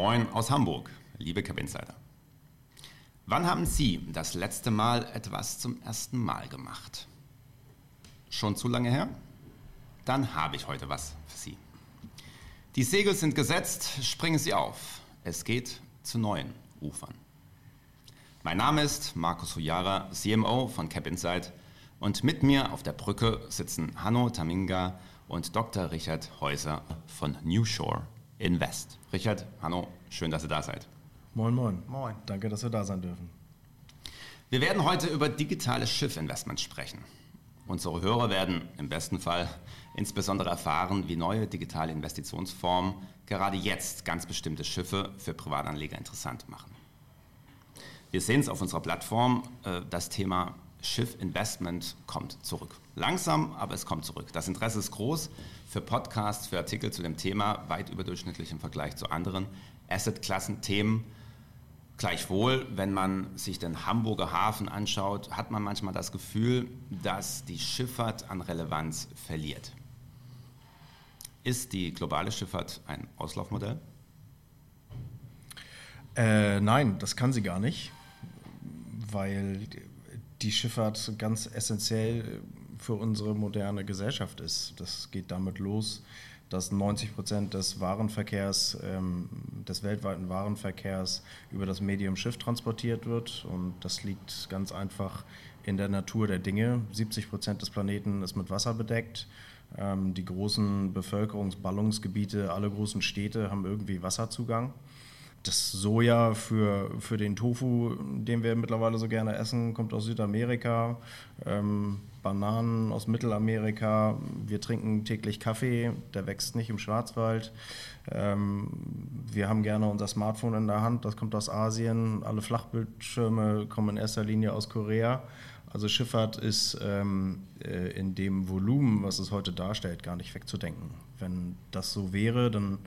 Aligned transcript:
Moin 0.00 0.32
aus 0.32 0.48
Hamburg, 0.48 0.88
liebe 1.18 1.42
Cap 1.42 1.58
Insider. 1.58 1.96
Wann 3.26 3.46
haben 3.46 3.66
Sie 3.66 4.06
das 4.12 4.34
letzte 4.34 4.70
Mal 4.70 5.04
etwas 5.12 5.58
zum 5.58 5.82
ersten 5.82 6.18
Mal 6.18 6.46
gemacht? 6.46 7.08
Schon 8.30 8.54
zu 8.54 8.68
lange 8.68 8.92
her? 8.92 9.08
Dann 10.04 10.36
habe 10.36 10.54
ich 10.54 10.68
heute 10.68 10.88
was 10.88 11.16
für 11.26 11.36
Sie. 11.36 11.56
Die 12.76 12.84
Segel 12.84 13.12
sind 13.12 13.34
gesetzt, 13.34 14.04
springen 14.04 14.38
Sie 14.38 14.54
auf. 14.54 15.00
Es 15.24 15.42
geht 15.42 15.80
zu 16.04 16.20
neuen 16.20 16.54
Ufern. 16.80 17.14
Mein 18.44 18.58
Name 18.58 18.82
ist 18.82 19.16
Markus 19.16 19.56
Hujara, 19.56 20.12
CMO 20.12 20.68
von 20.68 20.88
Cap 20.88 21.08
Insight 21.08 21.52
und 21.98 22.22
mit 22.22 22.44
mir 22.44 22.72
auf 22.72 22.84
der 22.84 22.92
Brücke 22.92 23.40
sitzen 23.48 23.90
Hanno 23.96 24.30
Taminga 24.30 24.96
und 25.26 25.56
Dr. 25.56 25.90
Richard 25.90 26.30
Häuser 26.40 26.82
von 27.08 27.36
New 27.42 27.64
Shore 27.64 28.06
Invest. 28.38 28.98
Richard, 29.12 29.44
Hanno, 29.60 29.88
schön, 30.10 30.30
dass 30.30 30.44
ihr 30.44 30.48
da 30.48 30.62
seid. 30.62 30.86
Moin, 31.34 31.54
moin. 31.54 31.82
Moin. 31.88 32.14
Danke, 32.26 32.48
dass 32.48 32.62
wir 32.62 32.70
da 32.70 32.84
sein 32.84 33.00
dürfen. 33.02 33.28
Wir 34.50 34.60
werden 34.60 34.84
heute 34.84 35.08
über 35.08 35.28
digitale 35.28 35.86
Schiffinvestments 35.86 36.62
sprechen. 36.62 37.04
Unsere 37.66 38.00
Hörer 38.00 38.30
werden 38.30 38.66
im 38.78 38.88
besten 38.88 39.20
Fall 39.20 39.48
insbesondere 39.94 40.48
erfahren, 40.48 41.06
wie 41.06 41.16
neue 41.16 41.46
digitale 41.46 41.92
Investitionsformen 41.92 42.94
gerade 43.26 43.58
jetzt 43.58 44.06
ganz 44.06 44.24
bestimmte 44.24 44.64
Schiffe 44.64 45.12
für 45.18 45.34
Privatanleger 45.34 45.98
interessant 45.98 46.48
machen. 46.48 46.70
Wir 48.10 48.22
sehen 48.22 48.40
es 48.40 48.48
auf 48.48 48.62
unserer 48.62 48.80
Plattform, 48.80 49.42
äh, 49.64 49.82
das 49.90 50.08
Thema 50.08 50.54
Schiffinvestment 50.80 51.96
kommt 52.06 52.42
zurück. 52.44 52.74
Langsam, 52.98 53.52
aber 53.52 53.74
es 53.74 53.86
kommt 53.86 54.04
zurück. 54.04 54.32
Das 54.32 54.48
Interesse 54.48 54.80
ist 54.80 54.90
groß 54.90 55.30
für 55.68 55.80
Podcasts, 55.80 56.48
für 56.48 56.58
Artikel 56.58 56.92
zu 56.92 57.00
dem 57.00 57.16
Thema, 57.16 57.64
weit 57.68 57.90
überdurchschnittlich 57.90 58.50
im 58.50 58.58
Vergleich 58.58 58.96
zu 58.96 59.08
anderen 59.08 59.46
Assetklassen-Themen. 59.88 61.04
Gleichwohl, 61.96 62.66
wenn 62.74 62.92
man 62.92 63.36
sich 63.36 63.60
den 63.60 63.86
Hamburger 63.86 64.32
Hafen 64.32 64.68
anschaut, 64.68 65.30
hat 65.30 65.52
man 65.52 65.62
manchmal 65.62 65.94
das 65.94 66.10
Gefühl, 66.10 66.68
dass 66.90 67.44
die 67.44 67.60
Schifffahrt 67.60 68.30
an 68.30 68.40
Relevanz 68.40 69.08
verliert. 69.14 69.72
Ist 71.44 71.72
die 71.72 71.94
globale 71.94 72.32
Schifffahrt 72.32 72.80
ein 72.88 73.06
Auslaufmodell? 73.16 73.80
Äh, 76.16 76.60
nein, 76.60 76.98
das 76.98 77.14
kann 77.14 77.32
sie 77.32 77.42
gar 77.42 77.60
nicht, 77.60 77.92
weil 79.12 79.68
die 80.42 80.52
Schifffahrt 80.52 81.16
ganz 81.16 81.46
essentiell 81.46 82.42
für 82.78 82.94
unsere 82.94 83.34
moderne 83.34 83.84
Gesellschaft 83.84 84.40
ist. 84.40 84.74
Das 84.78 85.10
geht 85.10 85.30
damit 85.30 85.58
los, 85.58 86.02
dass 86.48 86.72
90 86.72 87.14
Prozent 87.14 87.54
des 87.54 87.80
Warenverkehrs, 87.80 88.78
ähm, 88.82 89.28
des 89.68 89.82
weltweiten 89.82 90.28
Warenverkehrs 90.28 91.22
über 91.50 91.66
das 91.66 91.80
Medium 91.80 92.16
Schiff 92.16 92.38
transportiert 92.38 93.06
wird. 93.06 93.44
Und 93.50 93.74
das 93.80 94.04
liegt 94.04 94.48
ganz 94.48 94.72
einfach 94.72 95.24
in 95.64 95.76
der 95.76 95.88
Natur 95.88 96.26
der 96.26 96.38
Dinge. 96.38 96.80
70 96.92 97.28
Prozent 97.28 97.60
des 97.60 97.70
Planeten 97.70 98.22
ist 98.22 98.36
mit 98.36 98.48
Wasser 98.48 98.74
bedeckt. 98.74 99.26
Ähm, 99.76 100.14
die 100.14 100.24
großen 100.24 100.94
Bevölkerungsballungsgebiete, 100.94 102.52
alle 102.52 102.70
großen 102.70 103.02
Städte 103.02 103.50
haben 103.50 103.66
irgendwie 103.66 104.02
Wasserzugang 104.02 104.72
das 105.48 105.72
Soja 105.72 106.34
für, 106.34 106.90
für 107.00 107.16
den 107.16 107.34
Tofu, 107.34 107.96
den 108.00 108.42
wir 108.42 108.54
mittlerweile 108.54 108.98
so 108.98 109.08
gerne 109.08 109.34
essen, 109.34 109.74
kommt 109.74 109.94
aus 109.94 110.04
Südamerika. 110.04 110.98
Ähm, 111.46 112.00
Bananen 112.22 112.92
aus 112.92 113.06
Mittelamerika. 113.06 114.18
Wir 114.46 114.60
trinken 114.60 115.04
täglich 115.04 115.40
Kaffee, 115.40 115.92
der 116.12 116.26
wächst 116.26 116.56
nicht 116.56 116.68
im 116.68 116.78
Schwarzwald. 116.78 117.52
Ähm, 118.10 118.68
wir 119.32 119.48
haben 119.48 119.62
gerne 119.62 119.88
unser 119.88 120.06
Smartphone 120.06 120.54
in 120.54 120.66
der 120.66 120.82
Hand, 120.82 121.04
das 121.04 121.16
kommt 121.16 121.34
aus 121.34 121.48
Asien. 121.48 122.22
Alle 122.24 122.42
Flachbildschirme 122.42 123.66
kommen 123.66 123.90
in 123.90 123.96
erster 123.96 124.24
Linie 124.24 124.52
aus 124.52 124.68
Korea. 124.68 125.22
Also 125.70 125.88
Schifffahrt 125.88 126.36
ist 126.36 126.78
ähm, 126.82 127.42
äh, 127.64 127.92
in 127.92 128.14
dem 128.14 128.48
Volumen, 128.48 129.02
was 129.02 129.18
es 129.18 129.30
heute 129.30 129.52
darstellt, 129.52 130.02
gar 130.02 130.16
nicht 130.16 130.34
wegzudenken. 130.34 130.90
Wenn 131.18 131.56
das 131.70 131.92
so 131.92 132.12
wäre, 132.12 132.50
dann 132.50 132.78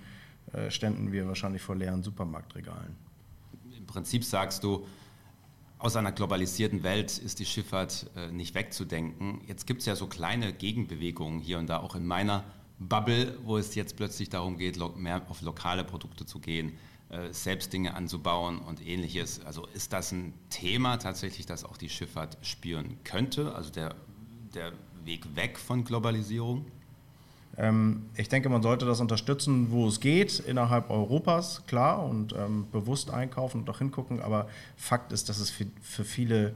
ständen 0.69 1.11
wir 1.11 1.27
wahrscheinlich 1.27 1.61
vor 1.61 1.75
leeren 1.75 2.03
Supermarktregalen. 2.03 2.95
Im 3.77 3.85
Prinzip 3.85 4.23
sagst 4.23 4.63
du, 4.63 4.85
aus 5.81 5.95
einer 5.95 6.11
globalisierten 6.11 6.83
Welt 6.83 7.17
ist 7.17 7.39
die 7.39 7.45
Schifffahrt 7.45 8.05
äh, 8.15 8.31
nicht 8.31 8.53
wegzudenken. 8.53 9.41
Jetzt 9.47 9.65
gibt 9.65 9.79
es 9.79 9.87
ja 9.87 9.95
so 9.95 10.05
kleine 10.05 10.53
Gegenbewegungen 10.53 11.39
hier 11.39 11.57
und 11.57 11.67
da, 11.67 11.79
auch 11.79 11.95
in 11.95 12.05
meiner 12.05 12.43
Bubble, 12.77 13.37
wo 13.43 13.57
es 13.57 13.73
jetzt 13.73 13.95
plötzlich 13.95 14.29
darum 14.29 14.57
geht, 14.57 14.77
mehr 14.95 15.23
auf 15.27 15.41
lokale 15.41 15.83
Produkte 15.83 16.25
zu 16.27 16.39
gehen, 16.39 16.73
äh, 17.09 17.33
selbst 17.33 17.73
Dinge 17.73 17.95
anzubauen 17.95 18.59
und 18.59 18.85
ähnliches. 18.85 19.43
Also 19.43 19.65
ist 19.73 19.91
das 19.91 20.11
ein 20.11 20.33
Thema 20.51 20.97
tatsächlich, 20.97 21.47
das 21.47 21.63
auch 21.63 21.77
die 21.77 21.89
Schifffahrt 21.89 22.37
spüren 22.43 22.99
könnte, 23.03 23.55
also 23.55 23.71
der, 23.71 23.95
der 24.53 24.73
Weg 25.03 25.35
weg 25.35 25.57
von 25.57 25.83
Globalisierung? 25.83 26.65
Ähm, 27.57 28.03
ich 28.15 28.29
denke, 28.29 28.49
man 28.49 28.61
sollte 28.61 28.85
das 28.85 28.99
unterstützen, 29.01 29.71
wo 29.71 29.87
es 29.87 29.99
geht, 29.99 30.39
innerhalb 30.39 30.89
Europas, 30.89 31.63
klar, 31.67 32.03
und 32.03 32.33
ähm, 32.33 32.67
bewusst 32.71 33.11
einkaufen 33.11 33.61
und 33.61 33.69
auch 33.69 33.79
hingucken. 33.79 34.21
Aber 34.21 34.47
Fakt 34.77 35.11
ist, 35.11 35.29
dass 35.29 35.39
es 35.39 35.49
für, 35.49 35.65
für, 35.81 36.05
viele, 36.05 36.53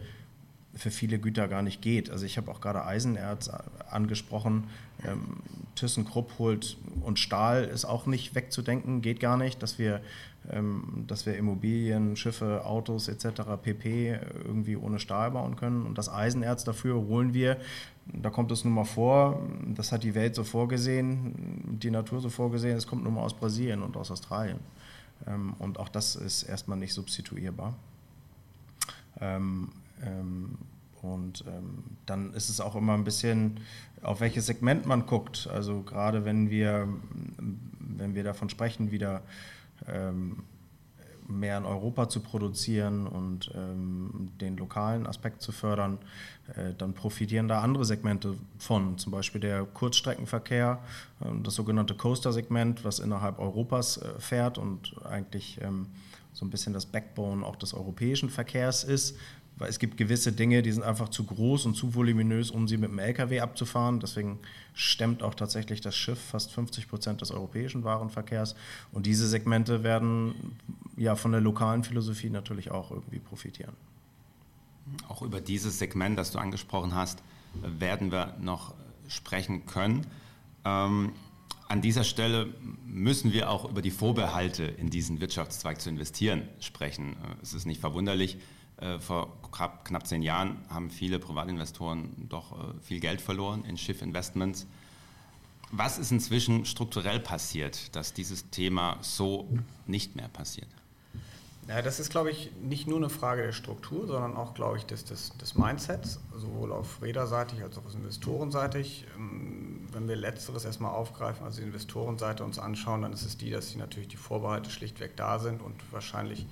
für 0.76 0.92
viele 0.92 1.20
Güter 1.20 1.48
gar 1.48 1.62
nicht 1.62 1.82
geht. 1.82 2.10
Also 2.10 2.26
ich 2.26 2.38
habe 2.38 2.52
auch 2.52 2.62
gerade 2.62 2.86
Eisenerz 2.86 3.50
angesprochen. 3.90 4.66
Ähm, 5.04 5.38
ThyssenKrupp 5.76 6.40
holt 6.40 6.78
und 7.02 7.20
Stahl 7.20 7.66
ist 7.66 7.86
auch 7.86 8.06
nicht 8.06 8.34
wegzudenken, 8.36 9.02
geht 9.02 9.20
gar 9.20 9.38
nicht, 9.38 9.62
dass 9.62 9.78
wir, 9.78 10.02
ähm, 10.50 11.04
dass 11.08 11.26
wir 11.26 11.36
Immobilien, 11.38 12.16
Schiffe, 12.16 12.66
Autos 12.66 13.08
etc. 13.08 13.42
pp. 13.62 14.20
irgendwie 14.46 14.78
ohne 14.78 15.00
Stahl 15.00 15.32
bauen 15.32 15.56
können. 15.56 15.86
Und 15.86 15.98
das 15.98 16.10
Eisenerz 16.10 16.64
dafür 16.64 16.96
holen 16.96 17.34
wir 17.34 17.58
da 18.06 18.30
kommt 18.30 18.52
es 18.52 18.64
nun 18.64 18.74
mal 18.74 18.86
vor, 18.86 19.42
das 19.74 19.92
hat 19.92 20.04
die 20.04 20.16
Welt 20.16 20.36
so 20.36 20.44
vorgesehen, 20.44 21.78
die 21.82 21.90
Natur 21.90 22.22
so 22.22 22.30
vorgesehen, 22.30 22.78
es 22.78 22.88
kommt 22.88 23.04
nun 23.04 23.16
mal 23.16 23.22
aus 23.22 23.34
Brasilien 23.34 23.82
und 23.82 23.98
aus 23.98 24.12
Australien. 24.12 24.60
Ähm, 25.28 25.54
und 25.60 25.80
auch 25.80 25.90
das 25.90 26.16
ist 26.16 26.44
erstmal 26.44 26.78
nicht 26.78 26.94
substituierbar. 26.94 27.74
Ähm, 29.20 29.70
ähm, 30.04 30.58
und 31.02 31.44
dann 32.08 32.34
ist 32.34 32.50
es 32.50 32.60
auch 32.60 32.76
immer 32.76 32.96
ein 32.96 33.04
bisschen, 33.04 33.60
auf 34.02 34.22
welches 34.22 34.48
Segment 34.48 34.88
man 34.88 35.06
guckt. 35.06 35.48
Also 35.54 35.84
gerade 35.84 36.26
wenn 36.26 36.50
wir, 36.50 36.88
wenn 37.38 38.16
wir 38.16 38.24
davon 38.24 38.50
sprechen, 38.50 38.90
wieder 38.90 39.22
mehr 41.28 41.58
in 41.58 41.66
Europa 41.66 42.10
zu 42.10 42.20
produzieren 42.20 43.08
und 43.08 43.52
ähm, 43.56 44.32
den 44.40 44.58
lokalen 44.58 45.08
Aspekt 45.08 45.42
zu 45.42 45.52
fördern, 45.52 45.98
äh, 46.56 46.74
dann 46.78 46.94
profitieren 46.94 47.48
da 47.48 47.62
andere 47.62 47.86
Segmente 47.86 48.36
von, 48.58 48.98
zum 48.98 49.12
Beispiel 49.12 49.42
der 49.42 49.64
Kurzstreckenverkehr, 49.66 50.80
äh, 51.22 51.26
das 51.44 51.56
sogenannte 51.56 51.96
Coaster-Segment, 51.96 52.84
was 52.84 53.00
innerhalb 53.00 53.40
Europas 53.40 53.98
äh, 53.98 54.20
fährt 54.20 54.58
und 54.58 54.96
eigentlich 55.06 55.60
ähm, 55.62 55.88
so 56.34 56.46
ein 56.46 56.50
bisschen 56.50 56.74
das 56.74 56.86
Backbone 56.86 57.46
auch 57.46 57.56
des 57.56 57.74
europäischen 57.74 58.30
Verkehrs 58.30 58.84
ist, 58.84 59.18
weil 59.58 59.70
es 59.70 59.80
gibt 59.80 59.98
gewisse 59.98 60.34
Dinge, 60.34 60.62
die 60.62 60.72
sind 60.72 60.84
einfach 60.84 61.10
zu 61.10 61.24
groß 61.24 61.66
und 61.66 61.76
zu 61.76 61.96
voluminös, 61.96 62.52
um 62.52 62.68
sie 62.68 62.78
mit 62.78 62.92
dem 62.92 63.00
LKW 63.00 63.40
abzufahren. 63.40 64.00
Deswegen 64.00 64.40
stemmt 64.74 65.24
auch 65.24 65.34
tatsächlich 65.34 65.80
das 65.80 65.96
Schiff 65.96 66.20
fast 66.20 66.52
50 66.52 66.90
Prozent 66.90 67.22
des 67.22 67.32
europäischen 67.32 67.84
Warenverkehrs. 67.84 68.56
Und 68.92 69.06
diese 69.06 69.28
Segmente 69.28 69.84
werden 69.84 70.58
ja 70.98 71.16
von 71.16 71.32
der 71.32 71.42
lokalen 71.42 71.84
Philosophie 71.84 72.30
natürlich 72.30 72.72
auch 72.72 72.92
irgendwie 72.92 73.20
profitieren. 73.20 73.74
Auch 75.08 75.22
über 75.22 75.40
dieses 75.40 75.80
Segment, 75.80 76.20
das 76.20 76.32
du 76.32 76.40
angesprochen 76.40 76.94
hast, 76.94 77.24
werden 77.64 78.12
wir 78.12 78.36
noch 78.42 78.74
sprechen 79.08 79.66
können. 79.66 80.06
Ähm, 80.66 81.14
an 81.70 81.82
dieser 81.82 82.04
Stelle 82.04 82.54
müssen 82.86 83.32
wir 83.32 83.50
auch 83.50 83.70
über 83.70 83.82
die 83.82 83.90
Vorbehalte 83.90 84.64
in 84.64 84.90
diesen 84.90 85.22
Wirtschaftszweig 85.22 85.80
zu 85.80 85.90
investieren 85.90 86.44
sprechen. 86.60 87.16
Es 87.42 87.54
ist 87.54 87.66
nicht 87.66 87.82
verwunderlich, 87.82 88.36
äh, 88.36 88.40
vor 89.00 89.42
knapp 89.52 90.06
zehn 90.06 90.22
Jahren 90.22 90.58
haben 90.70 90.90
viele 90.90 91.20
Privatinvestoren 91.20 92.28
doch 92.30 92.52
äh, 92.52 92.80
viel 92.82 93.00
Geld 93.00 93.22
verloren 93.22 93.64
in 93.66 93.78
Schiffinvestments. 93.78 94.68
Was 95.72 95.98
ist 95.98 96.12
inzwischen 96.12 96.66
strukturell 96.66 97.20
passiert, 97.20 97.96
dass 97.96 98.14
dieses 98.14 98.50
Thema 98.50 98.98
so 99.02 99.48
nicht 99.88 100.16
mehr 100.16 100.28
passiert? 100.28 100.68
Ja, 101.68 101.82
das 101.82 102.00
ist, 102.00 102.12
glaube 102.12 102.30
ich, 102.30 102.52
nicht 102.62 102.86
nur 102.88 102.98
eine 102.98 103.10
Frage 103.10 103.42
der 103.42 103.52
Struktur, 103.52 104.06
sondern 104.06 104.38
auch, 104.38 104.54
glaube 104.54 104.78
ich, 104.78 104.86
des, 104.86 105.04
des, 105.04 105.36
des 105.38 105.56
Mindsets, 105.56 106.20
sowohl 106.36 106.72
auf 106.72 107.02
räderseitig 107.02 107.64
als 107.64 107.78
auch 107.80 107.86
auf 107.86 107.96
investorenseitig. 107.96 109.08
Ähm, 109.16 109.88
wenn 109.92 110.08
wir 110.08 110.16
letzteres 110.16 110.64
erstmal 110.66 110.92
aufgreifen, 110.92 111.44
also 111.44 111.62
die 111.62 111.68
Investorenseite 111.68 112.44
uns 112.44 112.60
anschauen, 112.60 113.02
dann 113.02 113.14
ist 113.14 113.26
es 113.26 113.38
die, 113.38 113.50
dass 113.50 113.70
sie 113.70 113.78
natürlich 113.78 114.10
die 114.10 114.18
Vorbehalte 114.18 114.70
schlichtweg 114.70 115.16
da 115.16 115.40
sind 115.40 115.62
und 115.64 115.76
wahrscheinlich 115.92 116.46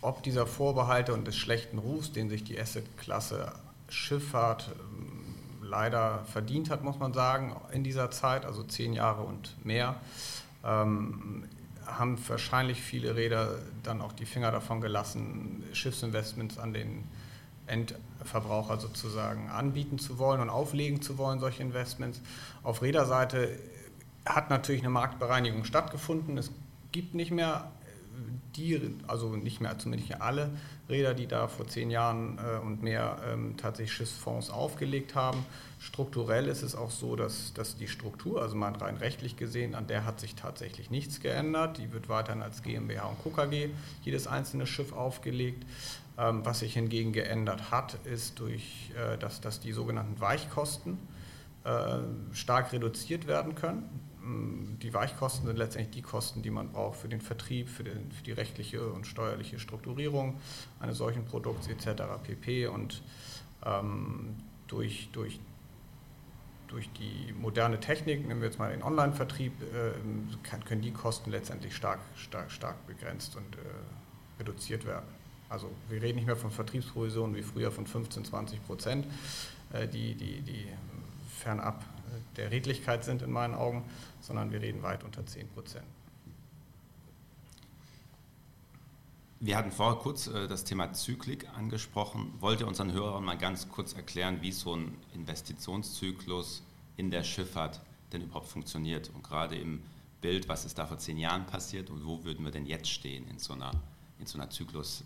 ob 0.00 0.22
dieser 0.22 0.46
Vorbehalte 0.46 1.12
und 1.14 1.26
des 1.26 1.36
schlechten 1.36 1.78
Rufs, 1.78 2.12
den 2.12 2.28
sich 2.28 2.44
die 2.44 2.58
Assetklasse 2.58 3.52
Schifffahrt 3.88 4.70
ähm, 4.78 5.24
leider 5.62 6.24
verdient 6.24 6.70
hat, 6.70 6.84
muss 6.84 6.98
man 6.98 7.12
sagen, 7.12 7.56
in 7.72 7.84
dieser 7.84 8.10
Zeit, 8.10 8.44
also 8.44 8.62
zehn 8.62 8.92
Jahre 8.92 9.22
und 9.22 9.64
mehr, 9.64 9.96
ähm, 10.64 11.44
haben 11.86 12.18
wahrscheinlich 12.28 12.80
viele 12.82 13.16
Räder 13.16 13.58
dann 13.82 14.02
auch 14.02 14.12
die 14.12 14.26
Finger 14.26 14.50
davon 14.50 14.80
gelassen, 14.80 15.64
Schiffsinvestments 15.72 16.58
an 16.58 16.74
den 16.74 17.04
Endverbraucher 17.66 18.78
sozusagen 18.78 19.48
anbieten 19.48 19.98
zu 19.98 20.18
wollen 20.18 20.40
und 20.40 20.50
auflegen 20.50 21.02
zu 21.02 21.18
wollen, 21.18 21.40
solche 21.40 21.62
Investments. 21.62 22.20
Auf 22.62 22.82
Räderseite 22.82 23.58
hat 24.26 24.50
natürlich 24.50 24.82
eine 24.82 24.90
Marktbereinigung 24.90 25.64
stattgefunden. 25.64 26.36
Es 26.36 26.50
gibt 26.92 27.14
nicht 27.14 27.30
mehr 27.30 27.70
die, 28.56 28.80
also 29.06 29.36
nicht 29.36 29.60
mehr, 29.60 29.78
zumindest 29.78 30.10
nicht 30.10 30.22
alle 30.22 30.50
Räder, 30.88 31.14
die 31.14 31.26
da 31.26 31.48
vor 31.48 31.66
zehn 31.66 31.90
Jahren 31.90 32.38
äh, 32.38 32.58
und 32.58 32.82
mehr 32.82 33.18
ähm, 33.30 33.56
tatsächlich 33.56 33.92
Schiffsfonds 33.92 34.50
aufgelegt 34.50 35.14
haben. 35.14 35.44
Strukturell 35.78 36.46
ist 36.48 36.62
es 36.62 36.74
auch 36.74 36.90
so, 36.90 37.14
dass, 37.14 37.52
dass 37.54 37.76
die 37.76 37.88
Struktur, 37.88 38.42
also 38.42 38.56
mal 38.56 38.72
rein 38.74 38.96
rechtlich 38.96 39.36
gesehen, 39.36 39.74
an 39.74 39.86
der 39.86 40.04
hat 40.04 40.18
sich 40.20 40.34
tatsächlich 40.34 40.90
nichts 40.90 41.20
geändert. 41.20 41.78
Die 41.78 41.92
wird 41.92 42.08
weiterhin 42.08 42.42
als 42.42 42.62
GmbH 42.62 43.06
und 43.06 43.22
KKG 43.22 43.70
jedes 44.02 44.26
einzelne 44.26 44.66
Schiff 44.66 44.92
aufgelegt. 44.92 45.64
Ähm, 46.18 46.44
was 46.44 46.60
sich 46.60 46.74
hingegen 46.74 47.12
geändert 47.12 47.70
hat, 47.70 47.96
ist 48.04 48.40
durch, 48.40 48.90
äh, 48.96 49.16
dass, 49.18 49.40
dass 49.40 49.60
die 49.60 49.72
sogenannten 49.72 50.20
Weichkosten 50.20 50.98
äh, 51.62 51.98
stark 52.32 52.72
reduziert 52.72 53.28
werden 53.28 53.54
können. 53.54 53.88
Die 54.82 54.92
Weichkosten 54.92 55.46
sind 55.46 55.56
letztendlich 55.56 55.94
die 55.94 56.02
Kosten, 56.02 56.42
die 56.42 56.50
man 56.50 56.70
braucht 56.70 56.98
für 56.98 57.08
den 57.08 57.20
Vertrieb, 57.20 57.68
für, 57.68 57.84
den, 57.84 58.10
für 58.12 58.22
die 58.22 58.32
rechtliche 58.32 58.86
und 58.90 59.06
steuerliche 59.06 59.58
Strukturierung 59.58 60.38
eines 60.80 60.98
solchen 60.98 61.24
Produkts 61.24 61.68
etc. 61.68 62.02
pp. 62.22 62.66
Und 62.66 63.02
ähm, 63.64 64.36
durch, 64.66 65.08
durch, 65.12 65.40
durch 66.66 66.90
die 66.92 67.32
moderne 67.32 67.80
Technik, 67.80 68.26
nehmen 68.26 68.40
wir 68.40 68.48
jetzt 68.48 68.58
mal 68.58 68.70
den 68.70 68.82
Online-Vertrieb, 68.82 69.52
äh, 69.62 70.58
können 70.66 70.82
die 70.82 70.92
Kosten 70.92 71.30
letztendlich 71.30 71.74
stark, 71.74 72.00
stark, 72.16 72.50
stark 72.50 72.86
begrenzt 72.86 73.34
und 73.36 73.56
äh, 73.56 74.40
reduziert 74.40 74.84
werden. 74.84 75.06
Also 75.48 75.70
wir 75.88 76.02
reden 76.02 76.16
nicht 76.16 76.26
mehr 76.26 76.36
von 76.36 76.50
Vertriebsprovisionen 76.50 77.34
wie 77.34 77.42
früher 77.42 77.72
von 77.72 77.86
15, 77.86 78.26
20 78.26 78.66
Prozent, 78.66 79.06
äh, 79.72 79.88
die, 79.88 80.14
die, 80.14 80.42
die 80.42 80.66
fernab 81.38 81.82
der 82.36 82.50
Redlichkeit 82.50 83.04
sind 83.04 83.22
in 83.22 83.30
meinen 83.30 83.54
Augen, 83.54 83.84
sondern 84.20 84.52
wir 84.52 84.60
reden 84.60 84.82
weit 84.82 85.04
unter 85.04 85.24
10 85.24 85.48
Prozent. 85.48 85.84
Wir 89.40 89.56
hatten 89.56 89.70
vorher 89.70 90.00
kurz 90.00 90.26
äh, 90.26 90.48
das 90.48 90.64
Thema 90.64 90.92
Zyklik 90.92 91.46
angesprochen. 91.56 92.32
Wollt 92.40 92.60
ihr 92.60 92.66
unseren 92.66 92.92
Hörern 92.92 93.24
mal 93.24 93.38
ganz 93.38 93.68
kurz 93.68 93.92
erklären, 93.92 94.38
wie 94.40 94.50
so 94.50 94.74
ein 94.74 94.96
Investitionszyklus 95.14 96.62
in 96.96 97.12
der 97.12 97.22
Schifffahrt 97.22 97.80
denn 98.12 98.22
überhaupt 98.22 98.48
funktioniert? 98.48 99.10
Und 99.14 99.22
gerade 99.22 99.56
im 99.56 99.80
Bild, 100.20 100.48
was 100.48 100.64
ist 100.64 100.76
da 100.78 100.86
vor 100.86 100.98
zehn 100.98 101.18
Jahren 101.18 101.46
passiert 101.46 101.88
und 101.90 102.04
wo 102.04 102.24
würden 102.24 102.44
wir 102.44 102.50
denn 102.50 102.66
jetzt 102.66 102.90
stehen 102.90 103.28
in 103.28 103.38
so 103.38 103.52
einer, 103.52 103.70
in 104.18 104.26
so 104.26 104.38
einer 104.38 104.50
Zykluslogik? 104.50 105.04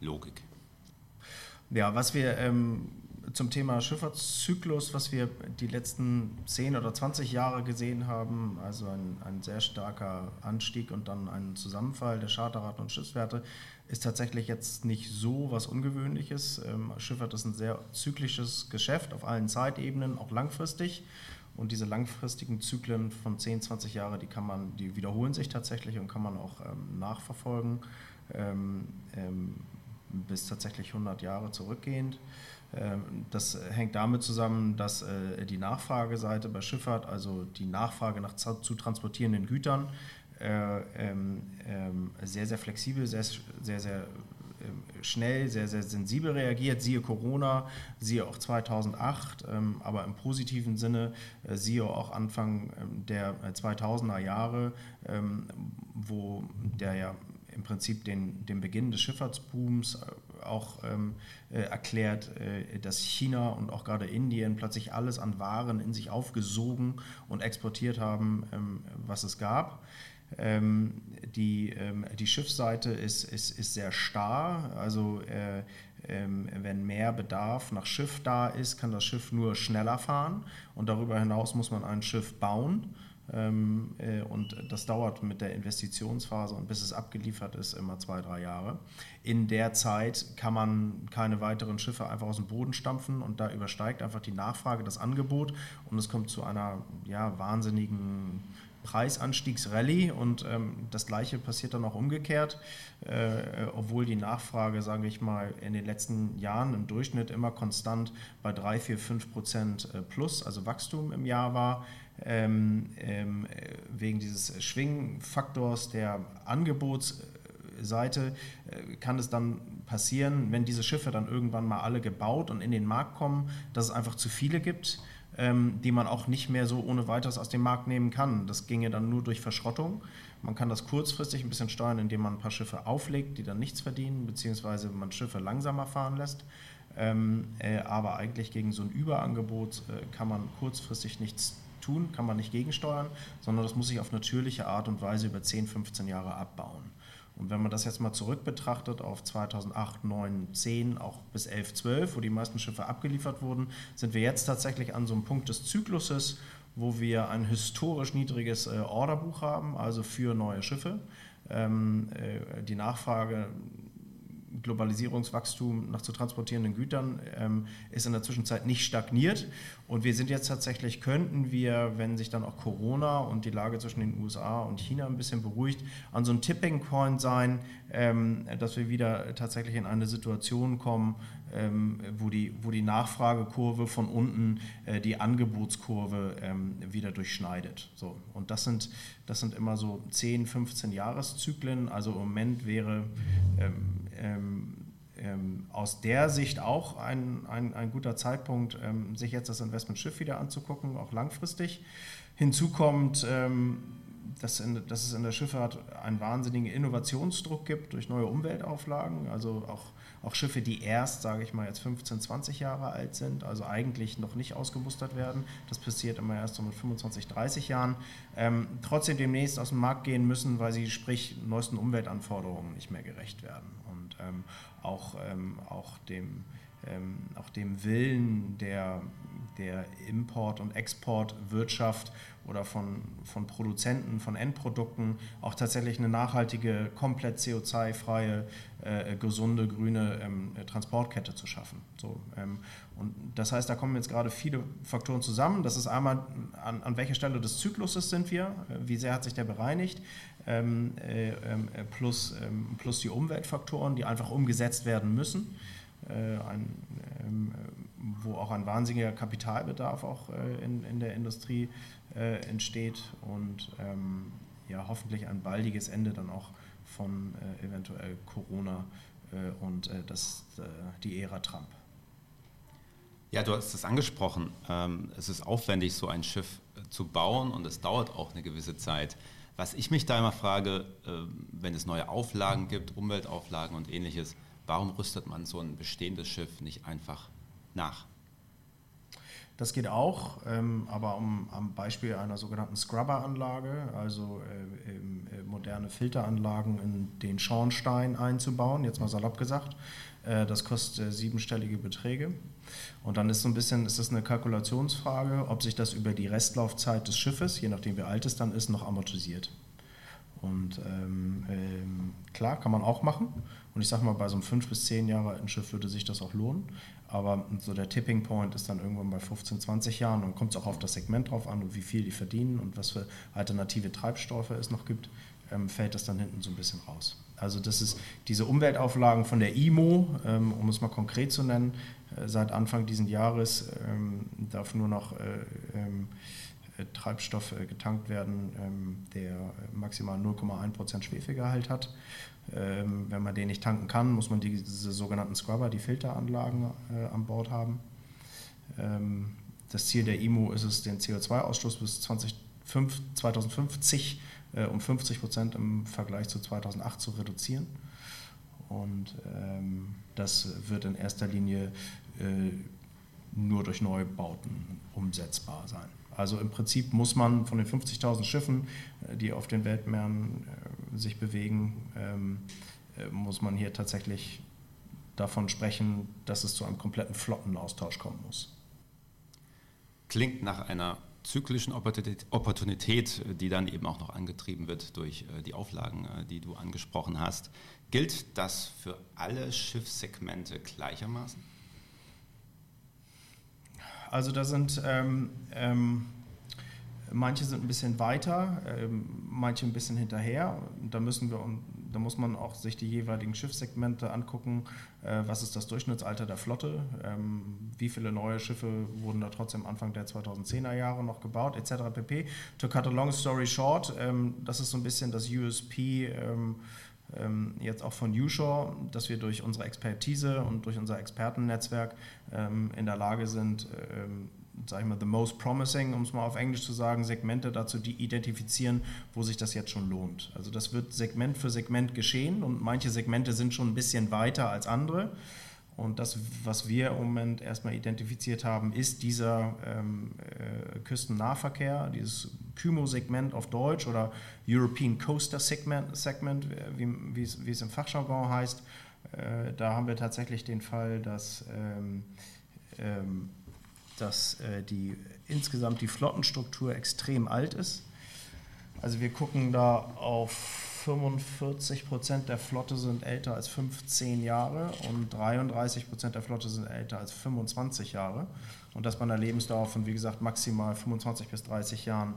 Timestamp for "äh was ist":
405.02-405.56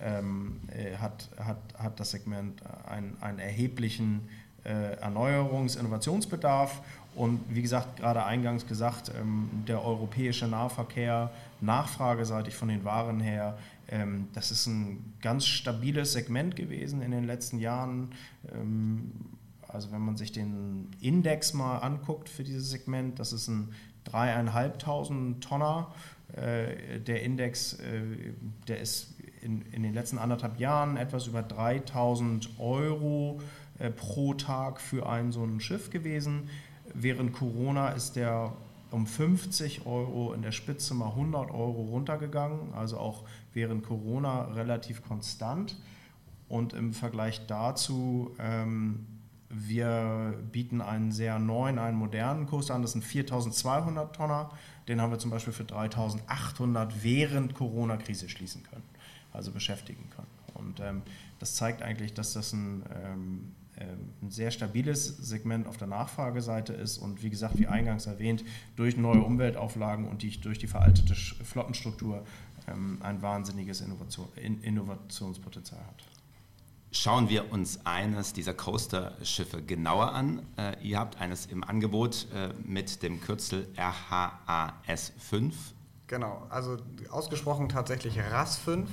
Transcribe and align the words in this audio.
ähm, 0.00 0.60
äh, 0.68 0.96
hat, 0.96 1.28
hat, 1.38 1.58
hat 1.76 2.00
das 2.00 2.12
Segment 2.12 2.62
einen, 2.86 3.16
einen 3.20 3.40
erheblichen 3.40 4.28
Erneuerungs-, 4.70 5.78
Innovationsbedarf. 5.78 6.80
Und 7.14 7.40
wie 7.48 7.62
gesagt, 7.62 7.98
gerade 7.98 8.24
eingangs 8.24 8.66
gesagt, 8.66 9.12
ähm, 9.18 9.48
der 9.68 9.84
europäische 9.84 10.48
Nahverkehr, 10.48 11.30
nachfrageseitig 11.60 12.56
von 12.56 12.68
den 12.68 12.84
Waren 12.84 13.20
her, 13.20 13.56
ähm, 13.88 14.28
das 14.32 14.50
ist 14.50 14.66
ein 14.66 15.14
ganz 15.20 15.46
stabiles 15.46 16.12
Segment 16.12 16.56
gewesen 16.56 17.02
in 17.02 17.10
den 17.10 17.24
letzten 17.24 17.58
Jahren. 17.58 18.10
Ähm, 18.52 19.12
also 19.68 19.92
wenn 19.92 20.00
man 20.00 20.16
sich 20.16 20.32
den 20.32 20.88
Index 21.00 21.52
mal 21.52 21.78
anguckt 21.78 22.28
für 22.28 22.44
dieses 22.44 22.70
Segment, 22.70 23.18
das 23.18 23.32
ist 23.32 23.48
ein 23.48 23.72
dreieinhalbtausend 24.04 25.42
Tonner. 25.42 25.92
Äh, 26.32 27.00
der 27.00 27.22
Index, 27.22 27.74
äh, 27.74 28.32
der 28.66 28.80
ist 28.80 29.14
in, 29.42 29.62
in 29.72 29.82
den 29.82 29.94
letzten 29.94 30.18
anderthalb 30.18 30.58
Jahren 30.58 30.96
etwas 30.96 31.26
über 31.26 31.42
3000 31.42 32.58
Euro 32.58 33.40
äh, 33.78 33.90
pro 33.90 34.34
Tag 34.34 34.80
für 34.80 35.08
ein 35.08 35.32
so 35.32 35.44
ein 35.44 35.60
Schiff 35.60 35.90
gewesen. 35.90 36.48
Während 36.92 37.32
Corona 37.32 37.90
ist 37.90 38.16
der 38.16 38.52
um 38.90 39.06
50 39.06 39.86
Euro 39.86 40.32
in 40.34 40.42
der 40.42 40.52
Spitze 40.52 40.94
mal 40.94 41.08
100 41.08 41.50
Euro 41.50 41.82
runtergegangen, 41.82 42.72
also 42.74 42.98
auch 42.98 43.24
während 43.52 43.84
Corona 43.84 44.44
relativ 44.52 45.02
konstant. 45.02 45.76
Und 46.48 46.74
im 46.74 46.92
Vergleich 46.92 47.46
dazu, 47.46 48.34
ähm, 48.38 49.06
wir 49.48 50.34
bieten 50.52 50.80
einen 50.80 51.10
sehr 51.10 51.38
neuen, 51.38 51.78
einen 51.78 51.96
modernen 51.96 52.46
Coaster 52.46 52.74
an, 52.74 52.82
das 52.82 52.92
sind 52.92 53.02
4200 53.02 54.14
Tonner. 54.14 54.50
Den 54.88 55.00
haben 55.00 55.10
wir 55.10 55.18
zum 55.18 55.30
Beispiel 55.30 55.52
für 55.52 55.64
3800 55.64 57.02
während 57.02 57.54
Corona-Krise 57.54 58.28
schließen 58.28 58.62
können, 58.64 58.84
also 59.32 59.50
beschäftigen 59.50 60.08
können. 60.10 60.28
Und 60.54 60.80
ähm, 60.80 61.02
das 61.38 61.54
zeigt 61.54 61.82
eigentlich, 61.82 62.14
dass 62.14 62.32
das 62.32 62.52
ein, 62.52 62.84
ähm, 63.04 63.54
ein 63.76 64.30
sehr 64.30 64.50
stabiles 64.50 65.06
Segment 65.06 65.66
auf 65.66 65.76
der 65.76 65.88
Nachfrageseite 65.88 66.72
ist 66.72 66.98
und 66.98 67.22
wie 67.22 67.30
gesagt, 67.30 67.58
wie 67.58 67.66
eingangs 67.66 68.06
erwähnt, 68.06 68.44
durch 68.76 68.96
neue 68.96 69.20
Umweltauflagen 69.20 70.08
und 70.08 70.22
die, 70.22 70.40
durch 70.40 70.58
die 70.58 70.66
veraltete 70.66 71.14
Flottenstruktur 71.14 72.24
ähm, 72.68 72.98
ein 73.02 73.22
wahnsinniges 73.22 73.80
Innovation, 73.80 74.28
Innovationspotenzial 74.62 75.80
hat. 75.80 76.04
Schauen 76.92 77.28
wir 77.28 77.52
uns 77.52 77.84
eines 77.84 78.32
dieser 78.32 78.54
Coaster-Schiffe 78.54 79.62
genauer 79.62 80.12
an. 80.12 80.46
Äh, 80.56 80.76
ihr 80.80 81.00
habt 81.00 81.20
eines 81.20 81.46
im 81.46 81.64
Angebot 81.64 82.28
äh, 82.32 82.50
mit 82.64 83.02
dem 83.02 83.20
Kürzel 83.20 83.66
RHAS5. 83.76 85.52
Genau, 86.06 86.46
also 86.50 86.76
ausgesprochen 87.10 87.68
tatsächlich 87.68 88.20
RAS5. 88.20 88.86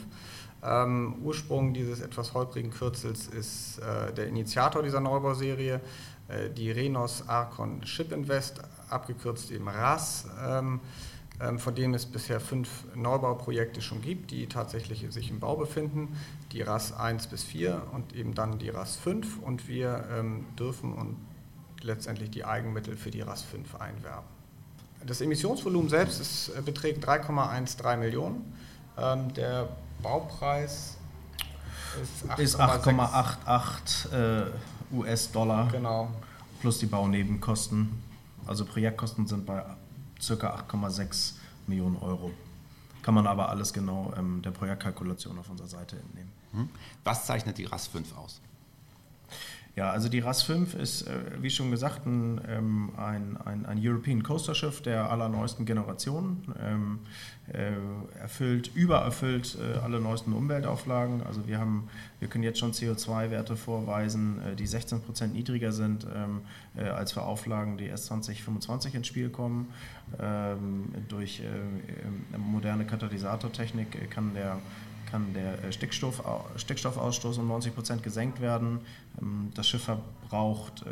Ähm, 0.63 1.15
Ursprung 1.23 1.73
dieses 1.73 2.01
etwas 2.01 2.33
holprigen 2.33 2.71
Kürzels 2.71 3.27
ist 3.27 3.79
äh, 3.79 4.13
der 4.13 4.27
Initiator 4.27 4.83
dieser 4.83 4.99
Neubauserie, 4.99 5.81
äh, 6.27 6.49
die 6.49 6.71
Renos 6.71 7.27
Arcon 7.27 7.85
Ship 7.85 8.11
Invest, 8.11 8.61
abgekürzt 8.89 9.51
eben 9.51 9.67
RAS. 9.67 10.27
Ähm, 10.43 10.79
ähm, 11.41 11.57
von 11.57 11.73
denen 11.73 11.95
es 11.95 12.05
bisher 12.05 12.39
fünf 12.39 12.85
Neubauprojekte 12.93 13.81
schon 13.81 14.01
gibt, 14.01 14.29
die 14.29 14.45
tatsächlich 14.45 15.07
sich 15.09 15.31
im 15.31 15.39
Bau 15.39 15.55
befinden, 15.55 16.15
die 16.51 16.61
RAS 16.61 16.93
1 16.93 17.27
bis 17.27 17.43
4 17.43 17.81
und 17.93 18.15
eben 18.15 18.35
dann 18.35 18.59
die 18.59 18.69
RAS 18.69 18.97
5 18.97 19.39
und 19.39 19.67
wir 19.67 20.05
ähm, 20.11 20.45
dürfen 20.59 20.93
und 20.93 21.17
letztendlich 21.81 22.29
die 22.29 22.45
Eigenmittel 22.45 22.95
für 22.95 23.09
die 23.09 23.21
RAS 23.21 23.41
5 23.41 23.75
einwerben. 23.75 24.27
Das 25.03 25.19
Emissionsvolumen 25.19 25.89
selbst 25.89 26.21
ist, 26.21 26.49
äh, 26.49 26.61
beträgt 26.61 27.03
3,13 27.07 27.97
Millionen. 27.97 28.53
Ähm, 28.97 29.33
der 29.33 29.69
Baupreis 30.01 30.97
ist 32.37 32.59
8,88 32.59 34.11
äh, 34.11 34.45
US-Dollar 34.91 35.67
genau. 35.71 36.09
plus 36.61 36.79
die 36.79 36.85
Baunebenkosten. 36.85 38.01
Also 38.45 38.65
Projektkosten 38.65 39.27
sind 39.27 39.45
bei 39.45 39.63
ca. 40.25 40.63
8,6 40.69 41.33
Millionen 41.67 41.97
Euro. 41.97 42.31
Kann 43.01 43.13
man 43.13 43.27
aber 43.27 43.49
alles 43.49 43.73
genau 43.73 44.13
ähm, 44.17 44.41
der 44.41 44.51
Projektkalkulation 44.51 45.37
auf 45.39 45.49
unserer 45.49 45.67
Seite 45.67 45.97
entnehmen. 45.97 46.31
Hm? 46.53 46.69
Was 47.03 47.25
zeichnet 47.25 47.57
die 47.57 47.65
RAS 47.65 47.87
5 47.87 48.17
aus? 48.17 48.41
Ja, 49.75 49.89
also 49.89 50.09
die 50.09 50.19
RAS 50.19 50.43
5 50.43 50.75
ist, 50.75 51.03
äh, 51.03 51.11
wie 51.39 51.49
schon 51.49 51.71
gesagt, 51.71 52.05
ein, 52.05 52.41
ähm, 52.47 52.91
ein, 52.97 53.37
ein, 53.37 53.65
ein, 53.65 53.79
European 53.81 54.21
Coaster 54.21 54.53
Schiff 54.53 54.81
der 54.81 55.09
allerneuesten 55.09 55.65
Generation. 55.65 56.53
Ähm, 56.61 56.99
äh, 57.53 57.71
erfüllt, 58.19 58.71
übererfüllt 58.75 59.57
äh, 59.59 59.79
alle 59.79 60.01
neuesten 60.01 60.33
Umweltauflagen. 60.33 61.23
Also 61.23 61.47
wir 61.47 61.57
haben, 61.59 61.89
wir 62.19 62.27
können 62.27 62.43
jetzt 62.43 62.59
schon 62.59 62.73
CO2-Werte 62.73 63.55
vorweisen, 63.55 64.39
die 64.59 64.67
16 64.67 65.01
Prozent 65.01 65.33
niedriger 65.33 65.71
sind 65.71 66.05
ähm, 66.13 66.41
äh, 66.75 66.83
als 66.89 67.13
für 67.13 67.23
Auflagen, 67.23 67.77
die 67.77 67.85
erst 67.85 68.05
2025 68.05 68.95
ins 68.95 69.07
Spiel 69.07 69.29
kommen. 69.29 69.69
Durch 71.07 71.41
moderne 72.37 72.83
Katalysatortechnik 72.83 74.11
kann 74.11 74.33
der 74.33 74.59
kann 75.11 75.33
der 75.33 75.63
äh, 75.63 75.71
Stickstoff, 75.71 76.23
Stickstoffausstoß 76.55 77.37
um 77.37 77.47
90 77.47 77.75
Prozent 77.75 78.03
gesenkt 78.03 78.41
werden. 78.41 78.79
Ähm, 79.21 79.51
das 79.53 79.67
Schiff 79.69 79.83
verbraucht 79.83 80.85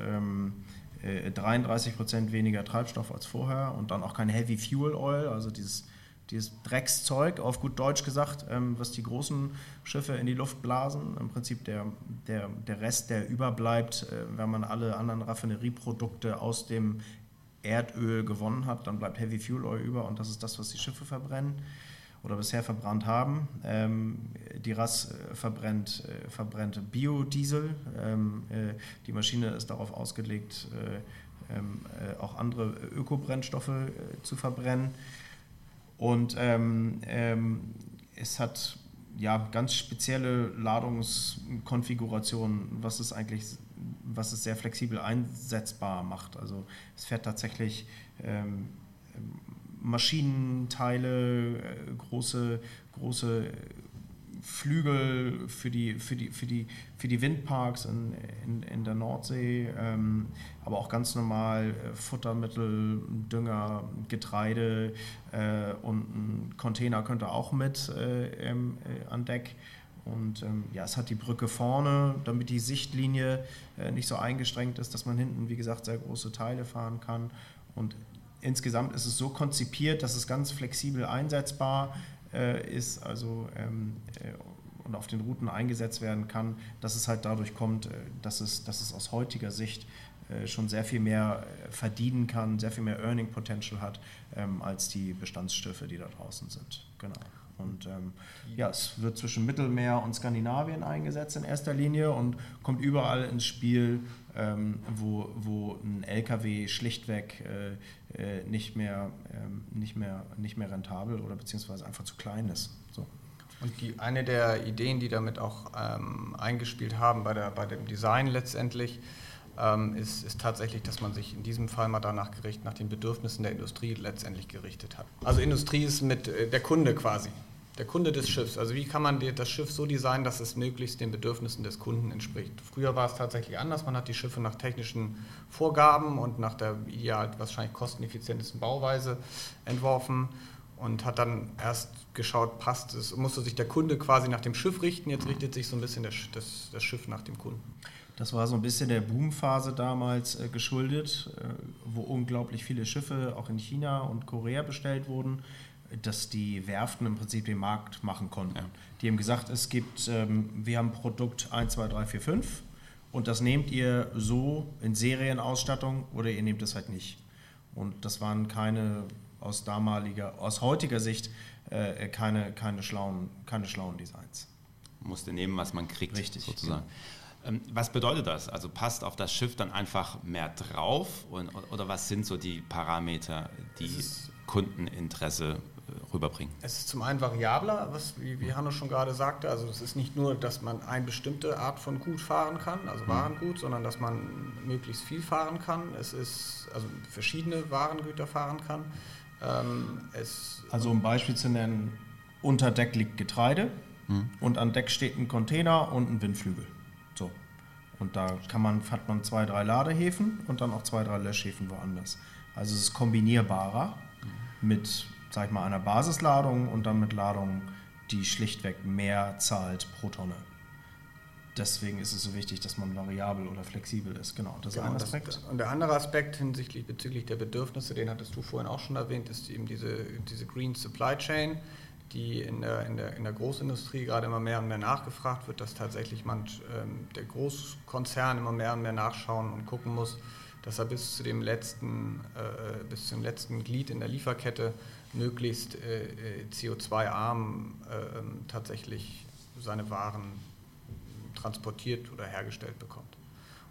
33 1.02 1.96
Prozent 1.96 2.34
weniger 2.34 2.66
Treibstoff 2.66 3.14
als 3.14 3.26
vorher 3.26 3.74
und 3.78 3.90
dann 3.90 4.04
auch 4.04 4.14
kein 4.14 4.28
Heavy 4.28 4.58
Fuel 4.58 4.96
Oil, 4.96 5.30
also 5.30 5.50
dieses 5.50 5.86
dieses 6.30 6.62
Dreckszeug, 6.64 7.40
auf 7.40 7.60
gut 7.60 7.80
Deutsch 7.80 8.04
gesagt, 8.04 8.46
ähm, 8.50 8.78
was 8.78 8.92
die 8.92 9.04
großen 9.04 9.52
Schiffe 9.84 10.14
in 10.14 10.28
die 10.28 10.34
Luft 10.34 10.62
blasen. 10.62 11.18
Im 11.20 11.30
Prinzip 11.30 11.66
der, 11.66 11.86
der, 12.28 12.50
der 12.68 12.82
Rest, 12.82 13.10
der 13.10 13.28
überbleibt, 13.30 14.08
äh, 14.12 14.38
wenn 14.38 14.50
man 14.50 14.64
alle 14.64 14.96
anderen 14.96 15.22
Raffinerieprodukte 15.22 16.40
aus 16.40 16.68
dem 16.68 17.00
Erdöl 17.62 18.24
gewonnen 18.24 18.66
hat, 18.66 18.88
dann 18.88 19.00
bleibt 19.00 19.20
Heavy 19.20 19.40
Fuel 19.40 19.66
Oil 19.66 19.82
über 19.82 20.08
und 20.08 20.20
das 20.20 20.30
ist 20.30 20.44
das, 20.44 20.60
was 20.60 20.70
die 20.70 20.78
Schiffe 20.78 21.04
verbrennen 21.04 21.56
oder 22.24 22.36
bisher 22.36 22.64
verbrannt 22.64 23.06
haben. 23.06 23.48
Ähm, 23.64 24.20
die 24.66 24.72
RAS 24.72 25.12
äh, 25.12 25.36
verbrennt, 25.36 26.04
äh, 26.08 26.30
verbrennt 26.30 26.92
Biodiesel. 26.92 27.76
Ähm, 27.98 28.44
äh, 28.50 28.74
die 29.08 29.14
Maschine 29.14 29.48
ist 29.48 29.70
darauf 29.70 29.94
ausgelegt, 29.94 30.68
äh, 30.74 31.00
ähm, 31.56 31.82
äh, 32.00 32.16
auch 32.20 32.38
andere 32.38 32.74
Ökobrennstoffe 32.92 33.70
äh, 33.70 33.92
zu 34.22 34.36
verbrennen. 34.36 34.90
Und 35.98 36.36
ähm, 36.38 37.00
ähm, 37.08 37.74
es 38.16 38.40
hat 38.40 38.78
ja 39.18 39.50
ganz 39.52 39.74
spezielle 39.74 40.50
Ladungskonfigurationen, 40.50 42.68
was 42.82 43.00
es 43.00 43.12
eigentlich, 43.12 43.58
was 44.04 44.32
es 44.32 44.44
sehr 44.44 44.56
flexibel 44.56 45.00
einsetzbar 45.00 46.04
macht. 46.04 46.38
Also 46.38 46.68
es 46.96 47.06
fährt 47.06 47.26
tatsächlich 47.26 47.88
ähm, 48.24 48.70
Maschinenteile, 49.90 51.58
äh, 51.58 51.62
große, 51.98 52.60
große 52.94 53.52
Flügel 54.42 55.48
für 55.48 55.70
die, 55.70 55.96
für 55.96 56.16
die, 56.16 56.30
für 56.30 56.46
die, 56.46 56.68
für 56.98 57.08
die 57.08 57.22
Windparks 57.22 57.86
in, 57.86 58.14
in, 58.46 58.64
in 58.64 58.84
der 58.84 58.96
Nordsee, 58.96 59.70
ähm, 59.78 60.28
aber 60.64 60.78
auch 60.78 60.90
ganz 60.90 61.16
normal 61.16 61.72
äh, 61.72 61.94
Futtermittel, 61.94 63.02
Dünger, 63.32 63.84
Getreide 64.08 64.94
äh, 65.32 65.74
und 65.82 66.16
ein 66.16 66.58
Container 66.58 67.04
könnte 67.04 67.30
auch 67.30 67.52
mit 67.52 67.90
äh, 67.90 68.50
äh, 68.50 68.56
an 69.10 69.26
Deck. 69.26 69.56
Und 70.06 70.42
ähm, 70.44 70.64
ja, 70.74 70.86
es 70.86 70.98
hat 70.98 71.10
die 71.10 71.16
Brücke 71.16 71.48
vorne, 71.48 72.16
damit 72.24 72.50
die 72.50 72.60
Sichtlinie 72.60 73.44
äh, 73.78 73.92
nicht 73.92 74.08
so 74.08 74.16
eingestrengt 74.16 74.80
ist, 74.80 74.94
dass 74.94 75.06
man 75.06 75.18
hinten, 75.18 75.50
wie 75.50 75.56
gesagt, 75.56 75.86
sehr 75.86 75.98
große 75.98 76.32
Teile 76.32 76.66
fahren 76.66 77.00
kann. 77.00 77.30
Und 77.76 77.96
insgesamt 78.42 78.96
ist 78.96 79.06
es 79.06 79.18
so 79.18 79.30
konzipiert, 79.30 80.04
dass 80.04 80.16
es 80.16 80.28
ganz 80.28 80.52
flexibel 80.52 81.06
einsetzbar 81.06 81.96
äh, 82.34 82.68
ist 82.70 83.04
also, 83.04 83.48
ähm, 83.56 83.98
äh, 84.22 84.34
und 84.84 84.96
auf 84.96 85.08
den 85.08 85.22
Routen 85.22 85.50
eingesetzt 85.50 86.02
werden 86.02 86.28
kann, 86.28 86.56
dass 86.82 86.96
es 86.96 87.08
halt 87.08 87.26
dadurch 87.26 87.54
kommt, 87.54 87.88
äh, 87.88 87.90
dass, 88.22 88.42
es, 88.42 88.64
dass 88.64 88.82
es 88.82 88.94
aus 88.94 89.12
heutiger 89.12 89.52
Sicht 89.52 89.86
äh, 90.30 90.48
schon 90.48 90.70
sehr 90.70 90.84
viel 90.84 91.00
mehr 91.00 91.46
äh, 91.68 91.72
verdienen 91.72 92.28
kann, 92.28 92.60
sehr 92.60 92.72
viel 92.72 92.84
mehr 92.84 93.00
Earning 93.00 93.32
Potential 93.32 93.82
hat, 93.82 94.00
ähm, 94.36 94.62
als 94.62 94.90
die 94.90 95.14
Bestandsschiffe, 95.14 95.88
die 95.88 95.98
da 95.98 96.08
draußen 96.08 96.50
sind. 96.50 96.86
Genau. 97.00 97.20
Und 97.60 97.86
ähm, 97.86 98.14
ja, 98.56 98.70
es 98.70 99.02
wird 99.02 99.18
zwischen 99.18 99.46
Mittelmeer 99.46 100.02
und 100.02 100.16
Skandinavien 100.16 100.84
eingesetzt 100.84 101.36
in 101.36 101.44
erster 101.44 101.74
Linie 101.74 102.12
und 102.12 102.38
kommt 102.64 102.82
überall 102.82 103.26
ins 103.26 103.46
Spiel, 103.46 104.00
ähm, 104.36 104.80
wo, 104.96 105.30
wo 105.36 105.78
ein 105.84 106.04
LKW 106.04 106.68
schlichtweg 106.68 107.44
äh, 107.46 107.72
äh, 108.18 108.44
nicht, 108.46 108.76
mehr, 108.76 109.12
ähm, 109.34 109.66
nicht, 109.72 109.96
mehr, 109.96 110.26
nicht 110.38 110.58
mehr 110.58 110.72
rentabel 110.72 111.20
oder 111.20 111.36
beziehungsweise 111.36 111.86
einfach 111.86 112.04
zu 112.04 112.16
klein 112.16 112.50
ist. 112.50 112.72
So. 112.92 113.06
Und 113.62 113.80
die, 113.82 114.00
eine 114.00 114.24
der 114.24 114.66
Ideen, 114.66 115.00
die 115.00 115.10
damit 115.10 115.38
auch 115.38 115.72
ähm, 115.78 116.36
eingespielt 116.38 116.98
haben 116.98 117.24
bei, 117.24 117.34
der, 117.34 117.52
bei 117.52 117.66
dem 117.66 117.86
Design 117.86 118.28
letztendlich, 118.28 119.00
ähm, 119.60 119.96
ist, 119.96 120.24
ist, 120.24 120.40
tatsächlich, 120.40 120.84
dass 120.84 121.02
man 121.02 121.14
sich 121.14 121.34
in 121.34 121.44
diesem 121.44 121.68
Fall 121.68 121.90
mal 121.90 122.00
danach 122.00 122.32
gerichtet, 122.32 122.64
nach 122.64 122.74
den 122.74 122.88
Bedürfnissen 122.88 123.44
der 123.44 123.52
Industrie 123.52 123.94
letztendlich 123.94 124.48
gerichtet 124.48 124.98
hat. 124.98 125.06
Also 125.24 125.42
Industrie 125.42 125.84
ist 125.84 126.02
mit 126.02 126.30
äh, 126.30 126.50
der 126.50 126.62
Kunde 126.62 126.96
quasi 126.96 127.30
der 127.80 127.88
Kunde 127.88 128.12
des 128.12 128.30
Schiffs. 128.30 128.58
Also 128.58 128.76
wie 128.76 128.84
kann 128.84 129.02
man 129.02 129.22
das 129.36 129.50
Schiff 129.50 129.72
so 129.72 129.86
designen, 129.86 130.26
dass 130.26 130.42
es 130.42 130.58
möglichst 130.58 131.00
den 131.00 131.12
Bedürfnissen 131.12 131.64
des 131.64 131.80
Kunden 131.80 132.12
entspricht. 132.12 132.52
Früher 132.62 132.94
war 132.94 133.06
es 133.06 133.16
tatsächlich 133.16 133.58
anders. 133.58 133.86
Man 133.86 133.96
hat 133.96 134.10
die 134.10 134.14
Schiffe 134.14 134.42
nach 134.42 134.56
technischen 134.56 135.16
Vorgaben 135.50 136.20
und 136.20 136.40
nach 136.40 136.56
der 136.56 136.76
ideal 136.88 137.32
wahrscheinlich 137.38 137.72
kosteneffizientesten 137.72 138.60
Bauweise 138.60 139.18
entworfen 139.64 140.28
und 140.76 141.06
hat 141.06 141.20
dann 141.20 141.52
erst 141.58 141.90
geschaut, 142.14 142.60
passt 142.60 142.94
es, 142.96 143.16
musste 143.16 143.40
sich 143.40 143.56
der 143.56 143.68
Kunde 143.68 143.98
quasi 143.98 144.28
nach 144.28 144.42
dem 144.42 144.56
Schiff 144.56 144.82
richten. 144.82 145.10
Jetzt 145.10 145.28
richtet 145.28 145.54
sich 145.54 145.66
so 145.66 145.78
ein 145.78 145.82
bisschen 145.82 146.04
das, 146.04 146.16
das, 146.34 146.70
das 146.74 146.84
Schiff 146.84 147.08
nach 147.08 147.22
dem 147.22 147.38
Kunden. 147.38 147.64
Das 148.18 148.34
war 148.34 148.46
so 148.48 148.56
ein 148.56 148.62
bisschen 148.62 148.90
der 148.90 149.00
Boomphase 149.00 149.72
damals 149.72 150.38
äh, 150.38 150.50
geschuldet, 150.50 151.30
äh, 151.38 151.46
wo 151.86 152.02
unglaublich 152.02 152.66
viele 152.66 152.86
Schiffe 152.86 153.36
auch 153.38 153.50
in 153.50 153.58
China 153.58 154.02
und 154.02 154.26
Korea 154.26 154.64
bestellt 154.64 155.08
wurden 155.08 155.44
dass 156.02 156.30
die 156.30 156.68
Werften 156.68 157.08
im 157.08 157.16
Prinzip 157.16 157.46
den 157.46 157.58
Markt 157.58 158.04
machen 158.04 158.30
konnten. 158.30 158.58
Ja. 158.58 158.66
Die 159.02 159.08
haben 159.08 159.18
gesagt, 159.18 159.50
es 159.50 159.70
gibt, 159.70 160.08
ähm, 160.08 160.50
wir 160.54 160.78
haben 160.78 160.92
Produkt 160.92 161.52
1, 161.52 161.74
2, 161.74 161.88
3, 161.88 162.06
4, 162.06 162.22
5 162.22 162.64
und 163.12 163.28
das 163.28 163.42
nehmt 163.42 163.72
ihr 163.72 164.12
so 164.16 164.74
in 164.82 164.96
Serienausstattung 164.96 166.06
oder 166.14 166.30
ihr 166.30 166.44
nehmt 166.44 166.62
es 166.62 166.76
halt 166.76 166.90
nicht. 166.90 167.18
Und 167.76 168.06
das 168.06 168.22
waren 168.22 168.48
keine 168.48 169.06
aus 169.40 169.64
damaliger, 169.64 170.40
aus 170.40 170.62
heutiger 170.62 171.00
Sicht 171.00 171.30
äh, 171.70 172.08
keine, 172.10 172.52
keine, 172.52 172.84
schlauen, 172.84 173.30
keine 173.46 173.68
schlauen 173.68 173.98
Designs. 173.98 174.48
Musste 175.02 175.32
nehmen, 175.32 175.56
was 175.56 175.74
man 175.74 175.88
kriegt, 175.88 176.18
Richtig, 176.18 176.44
sozusagen. 176.44 176.84
Genau. 177.44 177.60
Was 177.74 177.92
bedeutet 177.92 178.28
das? 178.28 178.50
Also 178.50 178.68
passt 178.68 179.04
auf 179.06 179.16
das 179.16 179.32
Schiff 179.32 179.56
dann 179.56 179.72
einfach 179.72 180.22
mehr 180.24 180.50
drauf 180.50 181.26
und, 181.30 181.50
oder 181.72 181.88
was 181.88 182.10
sind 182.10 182.26
so 182.26 182.36
die 182.36 182.62
Parameter, 182.62 183.50
die 183.80 183.96
Kundeninteresse 184.46 185.62
rüberbringen? 186.14 186.54
Es 186.62 186.80
ist 186.80 186.90
zum 186.90 187.02
einen 187.02 187.22
variabler, 187.22 187.90
was, 187.92 188.20
wie, 188.20 188.40
wie 188.40 188.54
Hanno 188.54 188.72
schon 188.72 188.90
gerade 188.90 189.14
sagte. 189.14 189.50
Also 189.50 189.68
es 189.68 189.82
ist 189.82 189.96
nicht 189.96 190.16
nur, 190.16 190.36
dass 190.36 190.62
man 190.62 190.82
eine 190.84 191.06
bestimmte 191.06 191.58
Art 191.58 191.80
von 191.80 192.00
Gut 192.00 192.20
fahren 192.20 192.58
kann, 192.58 192.88
also 192.88 193.04
mhm. 193.04 193.10
Warengut, 193.10 193.60
sondern 193.60 193.84
dass 193.84 194.00
man 194.00 194.54
möglichst 194.66 195.04
viel 195.04 195.22
fahren 195.22 195.60
kann. 195.60 195.94
Es 196.00 196.14
ist 196.14 196.68
also 196.74 196.88
verschiedene 197.10 197.70
Warengüter 197.70 198.28
fahren 198.28 198.58
kann. 198.68 198.86
Ähm, 199.42 200.10
also 200.72 200.92
um 200.92 201.02
Beispiel 201.02 201.36
zu 201.36 201.50
nennen, 201.50 201.98
unter 202.42 202.72
Deck 202.72 202.96
liegt 202.96 203.18
Getreide 203.18 203.72
mhm. 204.08 204.30
und 204.40 204.58
an 204.58 204.74
Deck 204.74 204.90
steht 204.90 205.18
ein 205.18 205.28
Container 205.28 205.92
und 205.92 206.10
ein 206.10 206.22
Windflügel. 206.22 206.66
So. 207.16 207.32
Und 208.00 208.16
da 208.16 208.38
kann 208.48 208.62
man, 208.62 208.82
hat 208.90 209.08
man 209.08 209.24
zwei, 209.24 209.46
drei 209.46 209.64
Ladehäfen 209.64 210.40
und 210.48 210.62
dann 210.62 210.72
auch 210.72 210.84
zwei, 210.84 211.04
drei 211.04 211.18
Löschhäfen 211.18 211.70
woanders. 211.70 212.18
Also 212.56 212.76
es 212.76 212.82
ist 212.82 212.94
kombinierbarer 212.94 213.98
mhm. 214.62 214.68
mit, 214.68 215.06
sag 215.30 215.48
ich 215.48 215.52
mal, 215.52 215.64
einer 215.64 215.80
Basisladung 215.80 216.70
und 216.70 216.86
dann 216.86 217.00
mit 217.00 217.14
Ladungen, 217.14 217.62
die 218.12 218.26
schlichtweg 218.26 218.86
mehr 218.86 219.38
zahlt 219.40 219.88
pro 220.00 220.10
Tonne 220.10 220.36
deswegen 221.60 222.00
ist 222.00 222.14
es 222.14 222.24
so 222.24 222.34
wichtig, 222.34 222.60
dass 222.62 222.78
man 222.78 222.96
variabel 222.96 223.48
oder 223.48 223.64
flexibel 223.64 224.16
ist. 224.16 224.36
Genau, 224.36 224.58
das 224.62 224.74
ist 224.74 224.82
genau, 224.82 224.96
ein 224.96 225.02
Aspekt. 225.02 225.28
Das, 225.28 225.38
und 225.38 225.58
der 225.58 225.70
andere 225.70 225.94
Aspekt 225.94 226.38
hinsichtlich 226.38 226.86
bezüglich 226.86 227.26
der 227.26 227.36
Bedürfnisse, 227.36 227.94
den 227.94 228.10
hattest 228.10 228.36
du 228.36 228.42
vorhin 228.42 228.68
auch 228.68 228.80
schon 228.80 228.96
erwähnt, 228.96 229.30
ist 229.30 229.50
eben 229.50 229.66
diese, 229.66 230.06
diese 230.30 230.46
Green 230.46 230.74
Supply 230.74 231.18
Chain, 231.18 231.60
die 232.14 232.42
in 232.42 232.62
der, 232.62 232.86
in, 232.88 232.98
der, 232.98 233.16
in 233.18 233.24
der 233.24 233.34
Großindustrie 233.34 234.06
gerade 234.06 234.26
immer 234.26 234.40
mehr 234.40 234.60
und 234.60 234.68
mehr 234.68 234.80
nachgefragt 234.80 235.48
wird, 235.48 235.62
dass 235.62 235.76
tatsächlich 235.76 236.26
man, 236.26 236.46
ähm, 236.76 237.08
der 237.16 237.26
Großkonzern 237.26 238.38
immer 238.38 238.52
mehr 238.52 238.74
und 238.74 238.82
mehr 238.82 238.94
nachschauen 238.94 239.54
und 239.54 239.66
gucken 239.66 239.94
muss, 239.94 240.18
dass 240.64 240.80
er 240.80 240.86
bis 240.86 241.18
zu 241.18 241.24
dem 241.24 241.42
letzten, 241.42 242.22
äh, 242.36 242.84
bis 242.90 243.08
zum 243.08 243.22
letzten 243.22 243.64
Glied 243.64 243.90
in 243.90 244.00
der 244.00 244.10
Lieferkette 244.10 244.74
möglichst 245.14 245.76
äh, 245.76 246.04
äh 246.04 246.46
CO2-arm 246.52 247.76
äh, 247.90 248.20
ähm, 248.20 248.46
tatsächlich 248.48 249.26
seine 249.60 249.90
Waren 249.90 250.32
transportiert 251.36 252.12
oder 252.12 252.26
hergestellt 252.26 252.78
bekommt. 252.80 253.18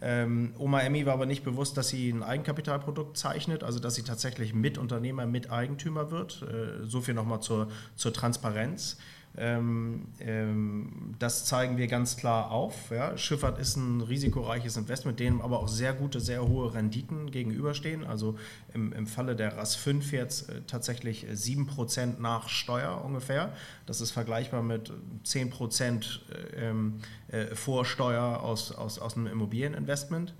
Ähm, 0.00 0.52
Oma 0.58 0.80
Emmy 0.80 1.06
war 1.06 1.14
aber 1.14 1.26
nicht 1.26 1.44
bewusst, 1.44 1.76
dass 1.76 1.88
sie 1.88 2.10
ein 2.10 2.22
Eigenkapitalprodukt 2.22 3.16
zeichnet, 3.16 3.62
also 3.62 3.78
dass 3.78 3.94
sie 3.94 4.02
tatsächlich 4.02 4.52
Mitunternehmer, 4.52 5.26
Miteigentümer 5.26 6.10
wird. 6.10 6.42
Äh, 6.42 6.84
so 6.84 7.00
viel 7.00 7.14
nochmal 7.14 7.40
zur, 7.40 7.68
zur 7.96 8.12
Transparenz. 8.12 8.98
Ähm, 9.36 10.06
ähm, 10.20 11.14
das 11.18 11.44
zeigen 11.44 11.76
wir 11.76 11.88
ganz 11.88 12.16
klar 12.16 12.50
auf. 12.52 12.90
Ja. 12.90 13.16
Schifffahrt 13.18 13.58
ist 13.58 13.76
ein 13.76 14.00
risikoreiches 14.00 14.76
Investment, 14.76 15.18
dem 15.18 15.40
aber 15.40 15.58
auch 15.58 15.68
sehr 15.68 15.92
gute, 15.92 16.20
sehr 16.20 16.46
hohe 16.46 16.72
Renditen 16.72 17.30
gegenüberstehen. 17.30 18.04
Also 18.04 18.38
im, 18.72 18.92
im 18.92 19.06
Falle 19.06 19.34
der 19.34 19.56
RAS 19.56 19.74
5 19.74 20.12
jetzt 20.12 20.48
äh, 20.48 20.62
tatsächlich 20.66 21.26
7% 21.26 22.20
nach 22.20 22.48
Steuer 22.48 23.02
ungefähr. 23.04 23.52
Das 23.86 24.00
ist 24.00 24.12
vergleichbar 24.12 24.62
mit 24.62 24.92
10% 25.24 26.20
äh, 26.54 26.68
ähm, 26.68 27.00
äh, 27.28 27.46
Vorsteuer 27.54 28.40
aus, 28.40 28.70
aus, 28.70 28.98
aus 29.00 29.16
einem 29.16 29.26
Immobilieninvestment. 29.26 30.34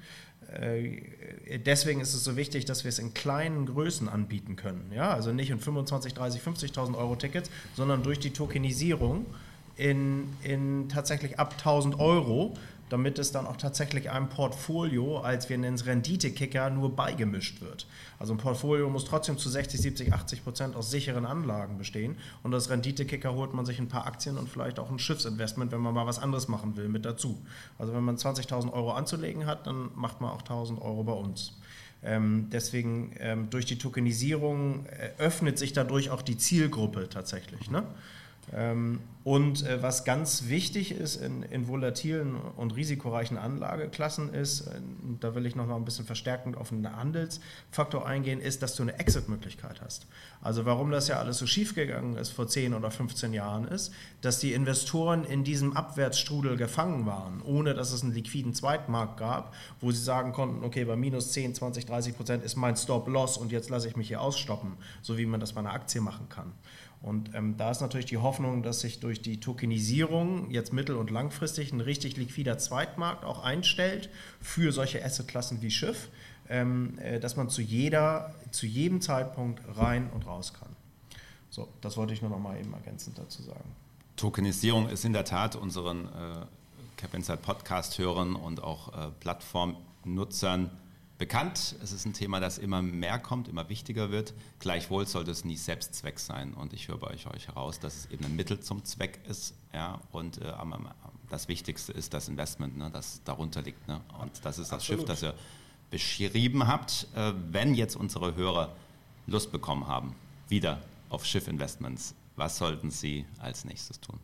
Äh, 0.52 1.58
deswegen 1.64 2.00
ist 2.00 2.14
es 2.14 2.24
so 2.24 2.36
wichtig, 2.36 2.64
dass 2.64 2.84
wir 2.84 2.88
es 2.88 2.98
in 2.98 3.14
kleinen 3.14 3.66
Größen 3.66 4.08
anbieten 4.08 4.56
können. 4.56 4.90
Ja? 4.94 5.12
Also 5.12 5.32
nicht 5.32 5.50
in 5.50 5.58
25, 5.58 6.14
30, 6.14 6.42
50.000 6.42 6.96
Euro 6.96 7.16
Tickets, 7.16 7.50
sondern 7.76 8.02
durch 8.02 8.18
die 8.18 8.30
Tokenisierung 8.30 9.26
in, 9.76 10.28
in 10.42 10.88
tatsächlich 10.88 11.38
ab 11.38 11.54
1000 11.58 11.98
Euro 11.98 12.54
damit 12.88 13.18
es 13.18 13.32
dann 13.32 13.46
auch 13.46 13.56
tatsächlich 13.56 14.10
einem 14.10 14.28
Portfolio, 14.28 15.18
als 15.18 15.48
wir 15.48 15.58
nennen 15.58 15.74
es 15.74 15.86
Renditekicker, 15.86 16.70
nur 16.70 16.94
beigemischt 16.94 17.60
wird. 17.60 17.86
Also 18.18 18.34
ein 18.34 18.38
Portfolio 18.38 18.88
muss 18.90 19.04
trotzdem 19.04 19.38
zu 19.38 19.48
60, 19.48 19.80
70, 19.80 20.12
80 20.12 20.44
Prozent 20.44 20.76
aus 20.76 20.90
sicheren 20.90 21.26
Anlagen 21.26 21.78
bestehen 21.78 22.16
und 22.42 22.54
als 22.54 22.70
Renditekicker 22.70 23.34
holt 23.34 23.54
man 23.54 23.66
sich 23.66 23.78
ein 23.78 23.88
paar 23.88 24.06
Aktien 24.06 24.38
und 24.38 24.48
vielleicht 24.48 24.78
auch 24.78 24.90
ein 24.90 24.98
Schiffsinvestment, 24.98 25.72
wenn 25.72 25.80
man 25.80 25.94
mal 25.94 26.06
was 26.06 26.18
anderes 26.18 26.48
machen 26.48 26.76
will, 26.76 26.88
mit 26.88 27.04
dazu. 27.04 27.40
Also 27.78 27.94
wenn 27.94 28.04
man 28.04 28.16
20.000 28.16 28.72
Euro 28.72 28.92
anzulegen 28.92 29.46
hat, 29.46 29.66
dann 29.66 29.90
macht 29.94 30.20
man 30.20 30.30
auch 30.30 30.42
1.000 30.42 30.80
Euro 30.80 31.04
bei 31.04 31.12
uns. 31.12 31.54
Ähm, 32.04 32.48
deswegen 32.52 33.14
ähm, 33.18 33.48
durch 33.48 33.64
die 33.64 33.78
Tokenisierung 33.78 34.84
äh, 34.86 35.10
öffnet 35.18 35.58
sich 35.58 35.72
dadurch 35.72 36.10
auch 36.10 36.20
die 36.20 36.36
Zielgruppe 36.36 37.08
tatsächlich. 37.08 37.70
Ne? 37.70 37.82
Ähm, 38.52 39.00
und 39.24 39.66
äh, 39.66 39.82
was 39.82 40.04
ganz 40.04 40.48
wichtig 40.48 40.92
ist 40.92 41.16
in, 41.16 41.42
in, 41.44 41.66
volatilen 41.66 42.36
und 42.36 42.76
risikoreichen 42.76 43.38
Anlageklassen 43.38 44.34
ist, 44.34 44.66
äh, 44.66 44.80
da 45.18 45.34
will 45.34 45.46
ich 45.46 45.56
noch 45.56 45.66
mal 45.66 45.76
ein 45.76 45.86
bisschen 45.86 46.04
verstärkend 46.04 46.58
auf 46.58 46.70
einen 46.70 46.94
Handelsfaktor 46.94 48.06
eingehen, 48.06 48.38
ist, 48.40 48.62
dass 48.62 48.76
du 48.76 48.82
eine 48.82 48.98
Exit-Möglichkeit 48.98 49.80
hast. 49.80 50.06
Also 50.42 50.66
warum 50.66 50.90
das 50.90 51.08
ja 51.08 51.18
alles 51.18 51.38
so 51.38 51.46
schief 51.46 51.74
gegangen 51.74 52.18
ist 52.18 52.30
vor 52.30 52.46
10 52.46 52.74
oder 52.74 52.90
15 52.90 53.32
Jahren 53.32 53.66
ist, 53.66 53.94
dass 54.20 54.40
die 54.40 54.52
Investoren 54.52 55.24
in 55.24 55.42
diesem 55.42 55.74
Abwärtsstrudel 55.74 56.58
gefangen 56.58 57.06
waren, 57.06 57.40
ohne 57.40 57.72
dass 57.72 57.92
es 57.92 58.02
einen 58.02 58.12
liquiden 58.12 58.52
Zweitmarkt 58.52 59.16
gab, 59.16 59.54
wo 59.80 59.90
sie 59.90 60.02
sagen 60.02 60.32
konnten, 60.32 60.64
okay, 60.64 60.84
bei 60.84 60.96
minus 60.96 61.32
10, 61.32 61.54
20, 61.54 61.86
30 61.86 62.14
Prozent 62.14 62.44
ist 62.44 62.56
mein 62.56 62.76
Stop-Loss 62.76 63.38
und 63.38 63.52
jetzt 63.52 63.70
lasse 63.70 63.88
ich 63.88 63.96
mich 63.96 64.08
hier 64.08 64.20
ausstoppen, 64.20 64.74
so 65.00 65.16
wie 65.16 65.24
man 65.24 65.40
das 65.40 65.54
bei 65.54 65.60
einer 65.60 65.72
Aktie 65.72 66.02
machen 66.02 66.28
kann. 66.28 66.52
Und 67.04 67.34
ähm, 67.34 67.58
da 67.58 67.70
ist 67.70 67.82
natürlich 67.82 68.06
die 68.06 68.16
Hoffnung, 68.16 68.62
dass 68.62 68.80
sich 68.80 68.98
durch 68.98 69.20
die 69.20 69.38
Tokenisierung 69.38 70.50
jetzt 70.50 70.72
mittel- 70.72 70.96
und 70.96 71.10
langfristig 71.10 71.70
ein 71.70 71.82
richtig 71.82 72.16
liquider 72.16 72.56
Zweitmarkt 72.56 73.26
auch 73.26 73.44
einstellt 73.44 74.08
für 74.40 74.72
solche 74.72 75.04
Assetklassen 75.04 75.60
wie 75.60 75.70
Schiff, 75.70 76.08
ähm, 76.48 76.98
äh, 76.98 77.20
dass 77.20 77.36
man 77.36 77.50
zu, 77.50 77.60
jeder, 77.60 78.34
zu 78.52 78.64
jedem 78.64 79.02
Zeitpunkt 79.02 79.60
rein 79.76 80.08
und 80.14 80.26
raus 80.26 80.54
kann. 80.54 80.70
So, 81.50 81.68
das 81.82 81.98
wollte 81.98 82.14
ich 82.14 82.22
nur 82.22 82.30
noch 82.30 82.38
mal 82.38 82.58
eben 82.58 82.72
ergänzend 82.72 83.18
dazu 83.18 83.42
sagen. 83.42 83.70
Tokenisierung 84.16 84.88
ist 84.88 85.04
in 85.04 85.12
der 85.12 85.26
Tat 85.26 85.56
unseren 85.56 86.06
äh, 86.06 86.46
Cap 86.96 87.12
Insight 87.12 87.42
Podcast-Hörern 87.42 88.34
und 88.34 88.62
auch 88.62 88.88
äh, 88.94 89.10
Plattformnutzern 89.20 90.70
bekannt. 91.24 91.74
Es 91.82 91.92
ist 91.92 92.04
ein 92.04 92.12
Thema, 92.12 92.38
das 92.38 92.58
immer 92.58 92.82
mehr 92.82 93.18
kommt, 93.18 93.48
immer 93.48 93.70
wichtiger 93.70 94.10
wird. 94.10 94.34
Gleichwohl 94.58 95.06
sollte 95.06 95.30
es 95.30 95.42
nie 95.42 95.56
Selbstzweck 95.56 96.20
sein. 96.20 96.52
Und 96.52 96.74
ich 96.74 96.88
höre 96.88 96.98
bei 96.98 97.06
euch, 97.06 97.26
euch 97.26 97.48
heraus, 97.48 97.80
dass 97.80 97.96
es 97.96 98.10
eben 98.10 98.26
ein 98.26 98.36
Mittel 98.36 98.60
zum 98.60 98.84
Zweck 98.84 99.20
ist. 99.26 99.54
Ja? 99.72 100.02
Und 100.12 100.36
äh, 100.42 100.52
das 101.30 101.48
Wichtigste 101.48 101.92
ist 101.94 102.12
das 102.12 102.28
Investment, 102.28 102.76
ne, 102.76 102.90
das 102.92 103.22
darunter 103.24 103.62
liegt. 103.62 103.88
Ne? 103.88 104.02
Und 104.20 104.32
das 104.44 104.58
ist 104.58 104.70
das 104.70 104.80
Absolut. 104.80 105.00
Schiff, 105.00 105.08
das 105.08 105.22
ihr 105.22 105.34
beschrieben 105.90 106.66
habt. 106.66 107.06
Äh, 107.14 107.32
wenn 107.50 107.74
jetzt 107.74 107.96
unsere 107.96 108.34
Hörer 108.34 108.76
Lust 109.26 109.50
bekommen 109.50 109.86
haben, 109.86 110.14
wieder 110.50 110.82
auf 111.08 111.24
Schiffinvestments, 111.24 112.14
was 112.36 112.58
sollten 112.58 112.90
sie 112.90 113.24
als 113.38 113.64
nächstes 113.64 113.98
tun? 113.98 114.20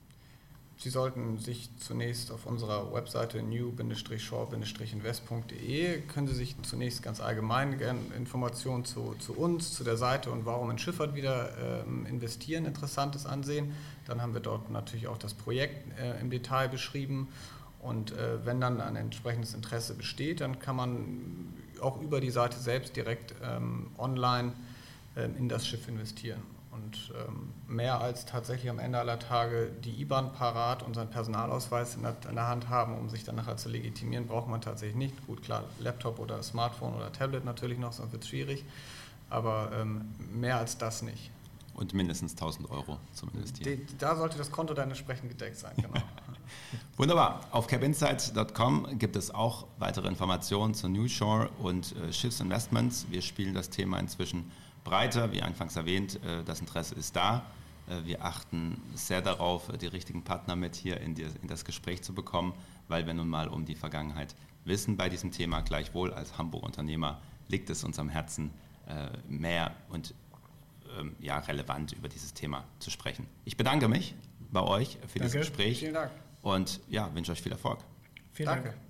Sie 0.82 0.88
sollten 0.88 1.38
sich 1.38 1.68
zunächst 1.78 2.32
auf 2.32 2.46
unserer 2.46 2.94
Webseite 2.94 3.42
new-shore-invest.de 3.42 6.00
können 6.00 6.26
Sie 6.26 6.34
sich 6.34 6.56
zunächst 6.62 7.02
ganz 7.02 7.20
allgemein 7.20 7.78
Informationen 8.16 8.86
zu, 8.86 9.14
zu, 9.18 9.34
uns, 9.34 9.74
zu 9.74 9.84
der 9.84 9.98
Seite 9.98 10.30
und 10.30 10.46
warum 10.46 10.70
in 10.70 10.78
Schifffahrt 10.78 11.14
wieder 11.14 11.84
ähm, 11.86 12.06
investieren 12.06 12.64
Interessantes 12.64 13.26
ansehen. 13.26 13.74
Dann 14.06 14.22
haben 14.22 14.32
wir 14.32 14.40
dort 14.40 14.70
natürlich 14.70 15.06
auch 15.06 15.18
das 15.18 15.34
Projekt 15.34 15.98
äh, 15.98 16.18
im 16.18 16.30
Detail 16.30 16.70
beschrieben 16.70 17.28
und 17.80 18.12
äh, 18.12 18.46
wenn 18.46 18.58
dann 18.58 18.80
ein 18.80 18.96
entsprechendes 18.96 19.52
Interesse 19.52 19.92
besteht, 19.92 20.40
dann 20.40 20.60
kann 20.60 20.76
man 20.76 21.52
auch 21.82 22.00
über 22.00 22.22
die 22.22 22.30
Seite 22.30 22.58
selbst 22.58 22.96
direkt 22.96 23.34
ähm, 23.42 23.90
online 23.98 24.54
ähm, 25.14 25.36
in 25.36 25.50
das 25.50 25.66
Schiff 25.66 25.86
investieren. 25.88 26.40
Und 26.70 27.12
ähm, 27.26 27.52
mehr 27.66 28.00
als 28.00 28.26
tatsächlich 28.26 28.70
am 28.70 28.78
Ende 28.78 28.98
aller 28.98 29.18
Tage 29.18 29.70
die 29.84 30.00
IBAN 30.02 30.32
parat 30.32 30.84
und 30.84 30.94
seinen 30.94 31.10
Personalausweis 31.10 31.96
in 31.96 32.02
der, 32.02 32.14
in 32.28 32.36
der, 32.36 32.46
Hand 32.46 32.68
haben, 32.68 32.96
um 32.96 33.08
sich 33.08 33.24
dann 33.24 33.34
nachher 33.34 33.56
zu 33.56 33.68
legitimieren, 33.68 34.26
braucht 34.26 34.48
man 34.48 34.60
tatsächlich 34.60 34.96
nicht. 34.96 35.26
Gut, 35.26 35.42
klar, 35.42 35.64
Laptop 35.80 36.20
oder 36.20 36.42
Smartphone 36.42 36.94
oder 36.94 37.12
Tablet 37.12 37.44
natürlich 37.44 37.78
noch, 37.78 37.92
sonst 37.92 38.12
wird 38.12 38.22
es 38.22 38.28
schwierig. 38.28 38.64
Aber 39.30 39.70
ähm, 39.74 40.14
mehr 40.32 40.58
als 40.58 40.78
das 40.78 41.02
nicht. 41.02 41.30
Und 41.74 41.94
mindestens 41.94 42.32
1000 42.32 42.70
Euro 42.70 42.98
zum 43.14 43.30
Investieren. 43.30 43.86
da 43.98 44.14
sollte 44.14 44.38
das 44.38 44.50
Konto 44.50 44.74
dann 44.74 44.90
entsprechend 44.90 45.30
gedeckt 45.30 45.56
sein, 45.56 45.72
genau. 45.76 45.94
Wunderbar. 46.96 47.40
Auf 47.52 47.66
capinsights.com 47.66 48.98
gibt 48.98 49.16
es 49.16 49.32
auch 49.32 49.66
weitere 49.78 50.08
Informationen 50.08 50.74
zu 50.74 50.88
New 50.88 51.08
Shore 51.08 51.48
und 51.58 51.96
äh, 51.96 52.12
Schiffsinvestments. 52.12 53.06
Wir 53.10 53.22
spielen 53.22 53.54
das 53.54 53.70
Thema 53.70 53.98
inzwischen 53.98 54.50
breiter. 54.84 55.32
Wie 55.32 55.42
anfangs 55.42 55.76
erwähnt, 55.76 56.20
äh, 56.24 56.44
das 56.44 56.60
Interesse 56.60 56.94
ist 56.94 57.16
da. 57.16 57.44
Äh, 57.88 58.04
wir 58.04 58.24
achten 58.24 58.80
sehr 58.94 59.22
darauf, 59.22 59.68
die 59.80 59.86
richtigen 59.86 60.22
Partner 60.22 60.56
mit 60.56 60.76
hier 60.76 61.00
in, 61.00 61.14
die, 61.14 61.22
in 61.22 61.48
das 61.48 61.64
Gespräch 61.64 62.02
zu 62.02 62.14
bekommen, 62.14 62.54
weil 62.88 63.06
wir 63.06 63.14
nun 63.14 63.28
mal 63.28 63.48
um 63.48 63.64
die 63.64 63.74
Vergangenheit 63.74 64.34
wissen 64.64 64.96
bei 64.96 65.08
diesem 65.08 65.32
Thema. 65.32 65.60
Gleichwohl 65.62 66.12
als 66.12 66.38
Hamburg-Unternehmer 66.38 67.20
liegt 67.48 67.70
es 67.70 67.84
uns 67.84 67.98
am 67.98 68.08
Herzen, 68.08 68.50
äh, 68.86 69.08
mehr 69.28 69.74
und 69.88 70.14
ähm, 70.98 71.14
ja, 71.20 71.38
relevant 71.38 71.92
über 71.92 72.08
dieses 72.08 72.34
Thema 72.34 72.64
zu 72.78 72.90
sprechen. 72.90 73.26
Ich 73.44 73.56
bedanke 73.56 73.88
mich 73.88 74.14
bei 74.50 74.62
euch 74.62 74.98
für 75.06 75.18
Danke. 75.18 75.20
dieses 75.20 75.34
Gespräch. 75.34 75.78
Vielen 75.78 75.94
Dank. 75.94 76.10
Und 76.42 76.80
ja, 76.88 77.14
wünsche 77.14 77.32
euch 77.32 77.42
viel 77.42 77.52
Erfolg. 77.52 77.78
Vielen 78.32 78.48
Danke. 78.48 78.70
Dank. 78.70 78.89